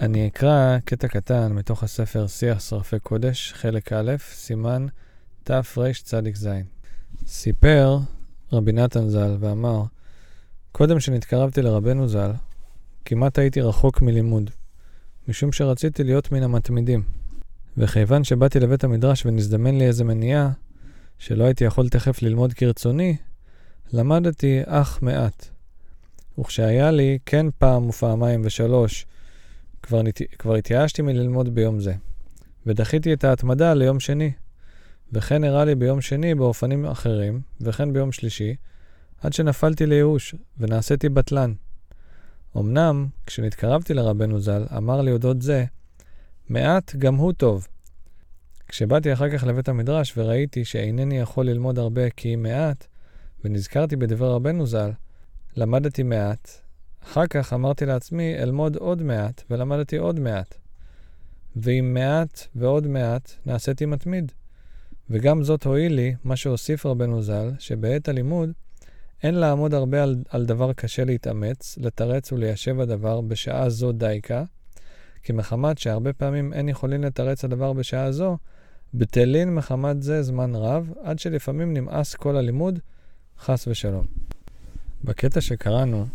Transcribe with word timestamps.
אני 0.00 0.26
אקרא 0.26 0.78
קטע 0.84 1.08
קטן 1.08 1.52
מתוך 1.52 1.82
הספר 1.82 2.26
שיח 2.26 2.60
שרפי 2.60 2.98
קודש, 2.98 3.52
חלק 3.52 3.92
א', 3.92 4.12
סימן 4.32 4.86
תרצ"ז. 5.44 6.48
סיפר 7.26 7.98
רבי 8.52 8.72
נתן 8.72 9.08
ז"ל 9.08 9.36
ואמר, 9.40 9.82
קודם 10.72 11.00
שנתקרבתי 11.00 11.62
לרבנו 11.62 12.08
ז"ל, 12.08 12.30
כמעט 13.04 13.38
הייתי 13.38 13.60
רחוק 13.60 14.02
מלימוד, 14.02 14.50
משום 15.28 15.52
שרציתי 15.52 16.04
להיות 16.04 16.32
מן 16.32 16.42
המתמידים. 16.42 17.02
וכיוון 17.76 18.24
שבאתי 18.24 18.60
לבית 18.60 18.84
המדרש 18.84 19.26
ונזדמן 19.26 19.78
לי 19.78 19.86
איזה 19.86 20.04
מניעה, 20.04 20.50
שלא 21.18 21.44
הייתי 21.44 21.64
יכול 21.64 21.88
תכף 21.88 22.22
ללמוד 22.22 22.52
כרצוני, 22.52 23.16
למדתי 23.92 24.60
אך 24.66 25.02
מעט. 25.02 25.57
וכשהיה 26.38 26.90
לי 26.90 27.18
כן 27.26 27.46
פעם 27.58 27.88
ופעמיים 27.88 28.42
ושלוש, 28.44 29.06
כבר, 29.82 30.02
נת... 30.02 30.20
כבר 30.38 30.54
התייאשתי 30.54 31.02
מללמוד 31.02 31.54
ביום 31.54 31.80
זה, 31.80 31.94
ודחיתי 32.66 33.12
את 33.12 33.24
ההתמדה 33.24 33.74
ליום 33.74 34.00
שני. 34.00 34.32
וכן 35.12 35.44
הראה 35.44 35.64
לי 35.64 35.74
ביום 35.74 36.00
שני 36.00 36.34
באופנים 36.34 36.86
אחרים, 36.86 37.40
וכן 37.60 37.92
ביום 37.92 38.12
שלישי, 38.12 38.54
עד 39.22 39.32
שנפלתי 39.32 39.86
לייאוש, 39.86 40.34
ונעשיתי 40.58 41.08
בטלן. 41.08 41.52
אמנם, 42.56 43.06
כשנתקרבתי 43.26 43.94
לרבנו 43.94 44.40
ז"ל, 44.40 44.64
אמר 44.76 45.00
לי 45.00 45.12
אודות 45.12 45.42
זה, 45.42 45.64
מעט 46.48 46.96
גם 46.96 47.14
הוא 47.14 47.32
טוב. 47.32 47.66
כשבאתי 48.68 49.12
אחר 49.12 49.30
כך 49.30 49.44
לבית 49.44 49.68
המדרש 49.68 50.14
וראיתי 50.16 50.64
שאינני 50.64 51.18
יכול 51.18 51.46
ללמוד 51.46 51.78
הרבה 51.78 52.10
כי 52.10 52.36
מעט, 52.36 52.86
ונזכרתי 53.44 53.96
בדבר 53.96 54.32
רבנו 54.32 54.66
ז"ל, 54.66 54.90
למדתי 55.56 56.02
מעט. 56.02 56.50
אחר 57.04 57.26
כך 57.26 57.52
אמרתי 57.52 57.86
לעצמי, 57.86 58.38
אלמוד 58.38 58.76
עוד 58.76 59.02
מעט, 59.02 59.42
ולמדתי 59.50 59.96
עוד 59.96 60.20
מעט. 60.20 60.54
ועם 61.56 61.94
מעט 61.94 62.46
ועוד 62.54 62.86
מעט 62.86 63.32
נעשיתי 63.46 63.86
מתמיד. 63.86 64.32
וגם 65.10 65.42
זאת 65.42 65.66
הועיל 65.66 65.94
לי, 65.94 66.14
מה 66.24 66.36
שהוסיף 66.36 66.86
רבנו 66.86 67.22
ז"ל, 67.22 67.50
שבעת 67.58 68.08
הלימוד 68.08 68.50
אין 69.22 69.34
לעמוד 69.34 69.74
הרבה 69.74 70.02
על, 70.02 70.16
על 70.28 70.46
דבר 70.46 70.72
קשה 70.72 71.04
להתאמץ, 71.04 71.78
לתרץ 71.78 72.32
וליישב 72.32 72.80
הדבר 72.80 73.20
בשעה 73.20 73.68
זו 73.68 73.92
דייקה, 73.92 74.44
כי 75.22 75.32
מחמת 75.32 75.78
שהרבה 75.78 76.12
פעמים 76.12 76.52
אין 76.52 76.68
יכולים 76.68 77.04
לתרץ 77.04 77.44
הדבר 77.44 77.72
בשעה 77.72 78.12
זו, 78.12 78.38
בטלין 78.94 79.54
מחמת 79.54 80.02
זה 80.02 80.22
זמן 80.22 80.54
רב, 80.54 80.92
עד 81.02 81.18
שלפעמים 81.18 81.74
נמאס 81.74 82.14
כל 82.14 82.36
הלימוד, 82.36 82.78
חס 83.38 83.68
ושלום. 83.68 84.27
בקטע 85.04 85.40
שקראנו, 85.40 86.06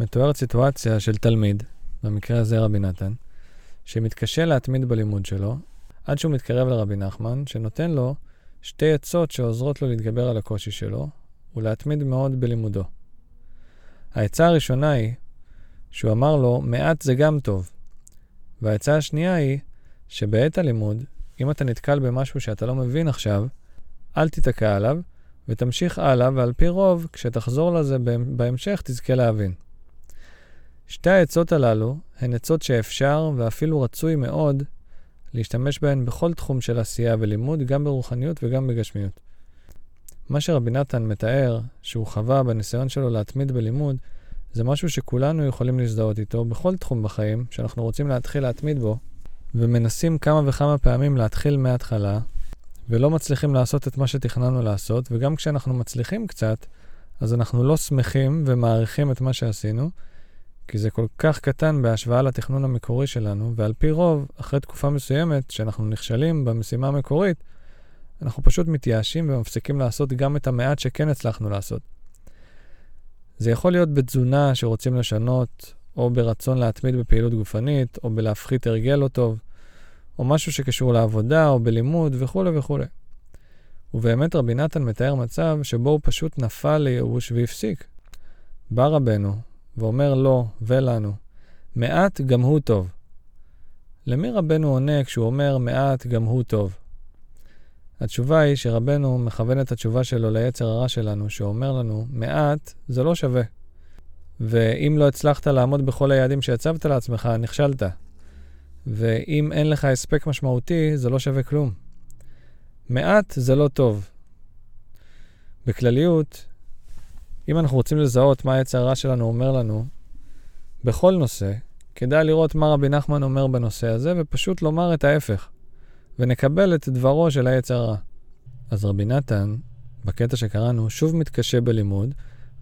מתוארת 0.00 0.36
סיטואציה 0.36 1.00
של 1.00 1.16
תלמיד, 1.16 1.62
במקרה 2.02 2.38
הזה 2.38 2.58
רבי 2.58 2.78
נתן, 2.78 3.12
שמתקשה 3.84 4.44
להתמיד 4.44 4.84
בלימוד 4.84 5.26
שלו, 5.26 5.58
עד 6.04 6.18
שהוא 6.18 6.32
מתקרב 6.32 6.68
לרבי 6.68 6.96
נחמן, 6.96 7.46
שנותן 7.46 7.90
לו 7.90 8.14
שתי 8.62 8.92
עצות 8.92 9.30
שעוזרות 9.30 9.82
לו 9.82 9.88
להתגבר 9.88 10.28
על 10.28 10.36
הקושי 10.36 10.70
שלו, 10.70 11.08
ולהתמיד 11.56 12.04
מאוד 12.04 12.40
בלימודו. 12.40 12.84
העצה 14.14 14.46
הראשונה 14.46 14.90
היא 14.90 15.14
שהוא 15.90 16.12
אמר 16.12 16.36
לו, 16.36 16.60
מעט 16.60 17.02
זה 17.02 17.14
גם 17.14 17.40
טוב. 17.40 17.70
והעצה 18.62 18.96
השנייה 18.96 19.34
היא 19.34 19.58
שבעת 20.08 20.58
הלימוד, 20.58 21.04
אם 21.40 21.50
אתה 21.50 21.64
נתקל 21.64 21.98
במשהו 21.98 22.40
שאתה 22.40 22.66
לא 22.66 22.74
מבין 22.74 23.08
עכשיו, 23.08 23.46
אל 24.16 24.28
תיתקע 24.28 24.76
עליו, 24.76 24.98
ותמשיך 25.48 25.98
הלאה, 25.98 26.30
ועל 26.34 26.52
פי 26.52 26.68
רוב, 26.68 27.06
כשתחזור 27.12 27.74
לזה 27.74 27.96
בהמשך, 28.26 28.82
תזכה 28.84 29.14
להבין. 29.14 29.52
שתי 30.86 31.10
העצות 31.10 31.52
הללו 31.52 31.96
הן 32.20 32.34
עצות 32.34 32.62
שאפשר 32.62 33.30
ואפילו 33.36 33.80
רצוי 33.80 34.16
מאוד 34.16 34.62
להשתמש 35.34 35.78
בהן 35.78 36.04
בכל 36.04 36.34
תחום 36.34 36.60
של 36.60 36.78
עשייה 36.78 37.16
ולימוד, 37.18 37.62
גם 37.62 37.84
ברוחניות 37.84 38.40
וגם 38.42 38.66
בגשמיות. 38.66 39.20
מה 40.28 40.40
שרבי 40.40 40.70
נתן 40.70 41.02
מתאר, 41.02 41.60
שהוא 41.82 42.06
חווה 42.06 42.42
בניסיון 42.42 42.88
שלו 42.88 43.10
להתמיד 43.10 43.52
בלימוד, 43.52 43.96
זה 44.52 44.64
משהו 44.64 44.90
שכולנו 44.90 45.46
יכולים 45.46 45.78
להזדהות 45.78 46.18
איתו 46.18 46.44
בכל 46.44 46.76
תחום 46.76 47.02
בחיים 47.02 47.44
שאנחנו 47.50 47.82
רוצים 47.82 48.08
להתחיל 48.08 48.42
להתמיד 48.42 48.78
בו, 48.78 48.98
ומנסים 49.54 50.18
כמה 50.18 50.42
וכמה 50.46 50.78
פעמים 50.78 51.16
להתחיל 51.16 51.56
מההתחלה, 51.56 52.18
ולא 52.88 53.10
מצליחים 53.10 53.54
לעשות 53.54 53.88
את 53.88 53.98
מה 53.98 54.06
שתכננו 54.06 54.62
לעשות, 54.62 55.08
וגם 55.10 55.36
כשאנחנו 55.36 55.74
מצליחים 55.74 56.26
קצת, 56.26 56.66
אז 57.20 57.34
אנחנו 57.34 57.64
לא 57.64 57.76
שמחים 57.76 58.44
ומעריכים 58.46 59.10
את 59.10 59.20
מה 59.20 59.32
שעשינו, 59.32 59.90
כי 60.68 60.78
זה 60.78 60.90
כל 60.90 61.06
כך 61.18 61.40
קטן 61.40 61.82
בהשוואה 61.82 62.22
לתכנון 62.22 62.64
המקורי 62.64 63.06
שלנו, 63.06 63.52
ועל 63.56 63.72
פי 63.78 63.90
רוב, 63.90 64.26
אחרי 64.36 64.60
תקופה 64.60 64.90
מסוימת, 64.90 65.50
שאנחנו 65.50 65.84
נכשלים 65.84 66.44
במשימה 66.44 66.88
המקורית, 66.88 67.44
אנחנו 68.22 68.42
פשוט 68.42 68.68
מתייאשים 68.68 69.30
ומפסיקים 69.30 69.78
לעשות 69.78 70.12
גם 70.12 70.36
את 70.36 70.46
המעט 70.46 70.78
שכן 70.78 71.08
הצלחנו 71.08 71.50
לעשות. 71.50 71.82
זה 73.38 73.50
יכול 73.50 73.72
להיות 73.72 73.94
בתזונה 73.94 74.54
שרוצים 74.54 74.96
לשנות, 74.96 75.74
או 75.96 76.10
ברצון 76.10 76.58
להתמיד 76.58 76.96
בפעילות 76.96 77.34
גופנית, 77.34 77.98
או 78.04 78.10
בלהפחית 78.10 78.66
הרגל 78.66 78.94
לא 78.94 79.08
טוב, 79.08 79.40
או 80.18 80.24
משהו 80.24 80.52
שקשור 80.52 80.92
לעבודה, 80.92 81.48
או 81.48 81.58
בלימוד, 81.58 82.16
וכולי 82.18 82.58
וכולי. 82.58 82.84
ובאמת 83.94 84.34
רבי 84.34 84.54
נתן 84.54 84.82
מתאר 84.82 85.14
מצב 85.14 85.58
שבו 85.62 85.90
הוא 85.90 86.00
פשוט 86.02 86.38
נפל 86.38 86.78
לייאוש 86.78 87.32
והפסיק. 87.32 87.84
בא 88.70 88.86
רבנו 88.86 89.36
ואומר 89.76 90.14
לו 90.14 90.46
ולנו, 90.62 91.12
מעט 91.76 92.20
גם 92.20 92.40
הוא 92.40 92.60
טוב. 92.60 92.88
למי 94.06 94.30
רבנו 94.30 94.68
עונה 94.68 95.04
כשהוא 95.04 95.26
אומר 95.26 95.58
מעט 95.58 96.06
גם 96.06 96.24
הוא 96.24 96.42
טוב? 96.42 96.76
התשובה 98.00 98.38
היא 98.40 98.56
שרבנו 98.56 99.18
מכוון 99.18 99.60
את 99.60 99.72
התשובה 99.72 100.04
שלו 100.04 100.30
ליצר 100.30 100.66
הרע 100.66 100.88
שלנו, 100.88 101.30
שאומר 101.30 101.72
לנו, 101.72 102.06
מעט 102.10 102.72
זה 102.88 103.02
לא 103.02 103.14
שווה. 103.14 103.42
ואם 104.40 104.96
לא 104.98 105.08
הצלחת 105.08 105.46
לעמוד 105.46 105.86
בכל 105.86 106.10
היעדים 106.10 106.42
שהצבת 106.42 106.86
לעצמך, 106.86 107.28
נכשלת. 107.38 107.82
ואם 108.86 109.52
אין 109.52 109.70
לך 109.70 109.84
הספק 109.84 110.26
משמעותי, 110.26 110.96
זה 110.96 111.10
לא 111.10 111.18
שווה 111.18 111.42
כלום. 111.42 111.72
מעט 112.88 113.32
זה 113.36 113.54
לא 113.54 113.68
טוב. 113.68 114.10
בכלליות, 115.66 116.46
אם 117.48 117.58
אנחנו 117.58 117.76
רוצים 117.76 117.98
לזהות 117.98 118.44
מה 118.44 118.54
היצר 118.54 118.78
הרע 118.78 118.94
שלנו 118.94 119.24
אומר 119.24 119.52
לנו, 119.52 119.86
בכל 120.84 121.14
נושא, 121.14 121.52
כדאי 121.94 122.24
לראות 122.24 122.54
מה 122.54 122.72
רבי 122.72 122.88
נחמן 122.88 123.22
אומר 123.22 123.46
בנושא 123.46 123.86
הזה, 123.86 124.12
ופשוט 124.16 124.62
לומר 124.62 124.94
את 124.94 125.04
ההפך. 125.04 125.48
ונקבל 126.18 126.74
את 126.74 126.88
דברו 126.88 127.30
של 127.30 127.46
היצר 127.46 127.74
הרע. 127.74 127.96
אז 128.70 128.84
רבי 128.84 129.04
נתן, 129.04 129.56
בקטע 130.04 130.36
שקראנו, 130.36 130.90
שוב 130.90 131.16
מתקשה 131.16 131.60
בלימוד, 131.60 132.14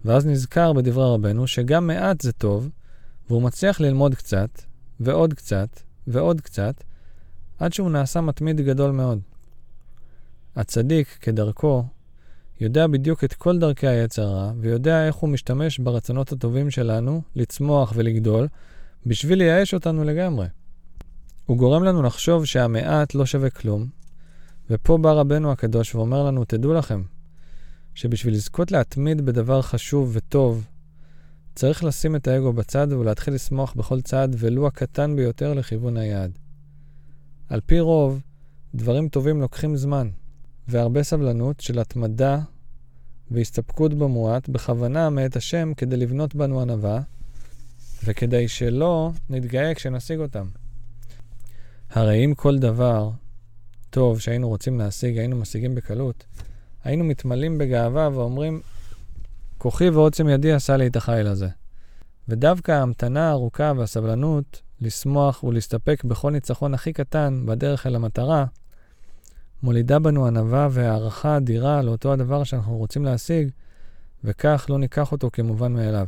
ואז 0.05 0.27
נזכר 0.27 0.73
בדברי 0.73 1.15
רבנו 1.15 1.47
שגם 1.47 1.87
מעט 1.87 2.21
זה 2.21 2.33
טוב, 2.33 2.69
והוא 3.29 3.43
מצליח 3.43 3.81
ללמוד 3.81 4.15
קצת, 4.15 4.62
ועוד 5.01 5.35
קצת, 5.35 5.69
ועוד 6.07 6.41
קצת, 6.41 6.85
עד 7.59 7.73
שהוא 7.73 7.91
נעשה 7.91 8.21
מתמיד 8.21 8.61
גדול 8.61 8.91
מאוד. 8.91 9.21
הצדיק, 10.57 11.09
כדרכו, 11.21 11.85
יודע 12.61 12.87
בדיוק 12.87 13.25
את 13.25 13.33
כל 13.33 13.59
דרכי 13.59 13.87
היצר 13.87 14.23
הרע, 14.23 14.53
ויודע 14.61 15.07
איך 15.07 15.15
הוא 15.15 15.31
משתמש 15.31 15.79
ברצונות 15.79 16.33
הטובים 16.33 16.71
שלנו 16.71 17.23
לצמוח 17.37 17.93
ולגדול, 17.97 18.49
בשביל 19.07 19.39
לייאש 19.39 19.75
אותנו 19.75 20.05
לגמרי. 20.05 20.47
הוא 21.47 21.57
גורם 21.57 21.85
לנו 21.85 22.03
לחשוב 22.03 22.45
שהמעט 22.45 23.15
לא 23.15 23.27
שווה 23.27 23.50
כלום, 23.50 23.87
ופה 24.71 24.99
בא 24.99 25.12
רבנו 25.12 25.53
הקדוש 25.53 25.95
ואומר 25.95 26.23
לנו, 26.27 26.45
תדעו 26.45 26.75
לכם, 26.75 27.03
שבשביל 27.95 28.35
לזכות 28.35 28.73
להתמיד 28.73 29.21
בדבר 29.21 29.62
חשוב 29.62 30.11
וטוב, 30.12 30.67
צריך 31.55 31.85
לשים 31.85 32.17
את 32.17 32.29
האגו 32.29 32.53
בצד 32.53 32.87
ולהתחיל 32.91 33.35
לשמוח 33.35 33.75
בכל 33.75 34.01
צעד, 34.01 34.37
ולו 34.39 34.67
הקטן 34.67 35.17
ביותר, 35.17 35.55
לכיוון 35.55 35.97
היעד. 35.97 36.39
על 37.49 37.61
פי 37.67 37.81
רוב, 37.81 38.21
דברים 38.75 39.09
טובים 39.09 39.41
לוקחים 39.41 39.77
זמן, 39.77 40.09
והרבה 40.69 41.03
סבלנות 41.03 41.61
של 41.61 41.79
התמדה 41.79 42.39
והסתפקות 43.31 43.95
במועט, 43.95 44.49
בכוונה 44.49 45.11
מאת 45.11 45.37
השם, 45.37 45.73
כדי 45.77 45.97
לבנות 45.97 46.35
בנו 46.35 46.61
ענווה, 46.61 47.01
וכדי 48.05 48.49
שלא 48.49 49.11
נתגאה 49.31 49.75
כשנשיג 49.75 50.19
אותם. 50.21 50.47
הרי 51.91 52.25
אם 52.25 52.35
כל 52.35 52.59
דבר 52.59 53.11
טוב 53.91 54.21
שהיינו 54.21 54.49
רוצים 54.49 54.79
להשיג, 54.79 55.19
היינו 55.19 55.37
משיגים 55.37 55.75
בקלות, 55.75 56.25
היינו 56.85 57.05
מתמלאים 57.05 57.59
בגאווה 57.59 58.09
ואומרים, 58.12 58.61
כוחי 59.64 59.88
ועוצם 59.88 60.28
ידי 60.28 60.52
עשה 60.52 60.76
לי 60.76 60.87
את 60.87 60.96
החיל 60.96 61.26
הזה. 61.26 61.49
ודווקא 62.28 62.72
ההמתנה 62.72 63.28
הארוכה 63.28 63.72
והסבלנות 63.76 64.62
לשמוח 64.81 65.44
ולהסתפק 65.44 66.05
בכל 66.05 66.31
ניצחון 66.31 66.75
הכי 66.75 66.93
קטן 66.93 67.43
בדרך 67.46 67.87
אל 67.87 67.94
המטרה, 67.94 68.44
מולידה 69.62 69.99
בנו 69.99 70.26
ענווה 70.26 70.69
והערכה 70.70 71.37
אדירה 71.37 71.82
לאותו 71.82 72.12
הדבר 72.12 72.44
שאנחנו 72.44 72.76
רוצים 72.76 73.05
להשיג, 73.05 73.49
וכך 74.25 74.66
לא 74.69 74.78
ניקח 74.78 75.12
אותו 75.12 75.31
כמובן 75.32 75.72
מאליו. 75.72 76.06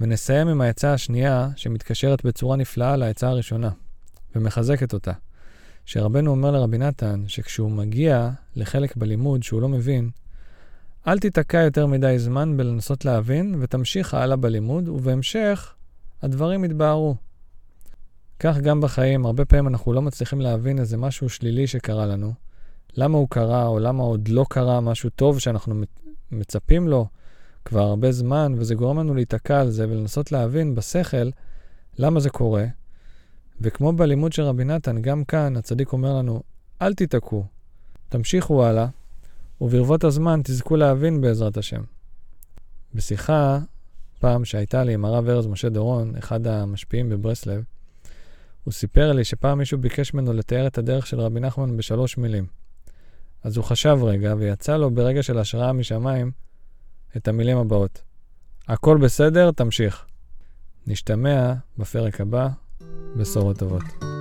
ונסיים 0.00 0.48
עם 0.48 0.60
העצה 0.60 0.92
השנייה, 0.92 1.48
שמתקשרת 1.56 2.24
בצורה 2.24 2.56
נפלאה 2.56 2.96
לעצה 2.96 3.28
הראשונה, 3.28 3.70
ומחזקת 4.36 4.92
אותה. 4.92 5.12
שרבנו 5.84 6.30
אומר 6.30 6.50
לרבי 6.50 6.78
נתן, 6.78 7.24
שכשהוא 7.26 7.70
מגיע 7.70 8.30
לחלק 8.56 8.96
בלימוד 8.96 9.42
שהוא 9.42 9.62
לא 9.62 9.68
מבין, 9.68 10.10
אל 11.08 11.18
תיתקע 11.18 11.58
יותר 11.58 11.86
מדי 11.86 12.18
זמן 12.18 12.56
בלנסות 12.56 13.04
להבין, 13.04 13.54
ותמשיך 13.60 14.14
הלאה 14.14 14.36
בלימוד, 14.36 14.88
ובהמשך 14.88 15.74
הדברים 16.22 16.64
יתבהרו. 16.64 17.14
כך 18.38 18.58
גם 18.58 18.80
בחיים, 18.80 19.26
הרבה 19.26 19.44
פעמים 19.44 19.68
אנחנו 19.68 19.92
לא 19.92 20.02
מצליחים 20.02 20.40
להבין 20.40 20.78
איזה 20.78 20.96
משהו 20.96 21.28
שלילי 21.28 21.66
שקרה 21.66 22.06
לנו, 22.06 22.32
למה 22.96 23.18
הוא 23.18 23.28
קרה, 23.30 23.66
או 23.66 23.78
למה 23.78 24.02
עוד 24.02 24.28
לא 24.28 24.46
קרה 24.48 24.80
משהו 24.80 25.10
טוב 25.10 25.38
שאנחנו 25.38 25.74
מצפים 26.30 26.88
לו 26.88 27.06
כבר 27.64 27.82
הרבה 27.82 28.12
זמן, 28.12 28.54
וזה 28.56 28.74
גורם 28.74 28.98
לנו 28.98 29.14
להיתקע 29.14 29.60
על 29.60 29.70
זה 29.70 29.88
ולנסות 29.88 30.32
להבין 30.32 30.74
בשכל 30.74 31.30
למה 31.98 32.20
זה 32.20 32.30
קורה. 32.30 32.64
וכמו 33.60 33.92
בלימוד 33.92 34.32
של 34.32 34.42
רבי 34.42 34.64
נתן, 34.64 35.02
גם 35.02 35.24
כאן 35.24 35.56
הצדיק 35.56 35.92
אומר 35.92 36.14
לנו, 36.14 36.42
אל 36.82 36.94
תיתקעו, 36.94 37.44
תמשיכו 38.08 38.64
הלאה, 38.64 38.86
וברבות 39.62 40.04
הזמן 40.04 40.40
תזכו 40.44 40.76
להבין 40.76 41.20
בעזרת 41.20 41.56
השם. 41.56 41.82
בשיחה 42.94 43.58
פעם 44.18 44.44
שהייתה 44.44 44.84
לי 44.84 44.94
עם 44.94 45.04
הרב 45.04 45.28
ארז 45.28 45.46
משה 45.46 45.68
דורון, 45.68 46.16
אחד 46.16 46.46
המשפיעים 46.46 47.08
בברסלב, 47.08 47.64
הוא 48.64 48.72
סיפר 48.72 49.12
לי 49.12 49.24
שפעם 49.24 49.58
מישהו 49.58 49.78
ביקש 49.78 50.14
ממנו 50.14 50.32
לתאר 50.32 50.66
את 50.66 50.78
הדרך 50.78 51.06
של 51.06 51.20
רבי 51.20 51.40
נחמן 51.40 51.76
בשלוש 51.76 52.18
מילים. 52.18 52.46
אז 53.42 53.56
הוא 53.56 53.64
חשב 53.64 53.98
רגע, 54.02 54.34
ויצא 54.38 54.76
לו 54.76 54.90
ברגע 54.90 55.22
של 55.22 55.38
השראה 55.38 55.72
משמיים 55.72 56.30
את 57.16 57.28
המילים 57.28 57.58
הבאות: 57.58 58.02
הכל 58.68 58.98
בסדר, 58.98 59.50
תמשיך. 59.50 60.06
נשתמע 60.86 61.52
בפרק 61.78 62.20
הבא, 62.20 62.48
בשורות 63.16 63.58
טובות. 63.58 64.11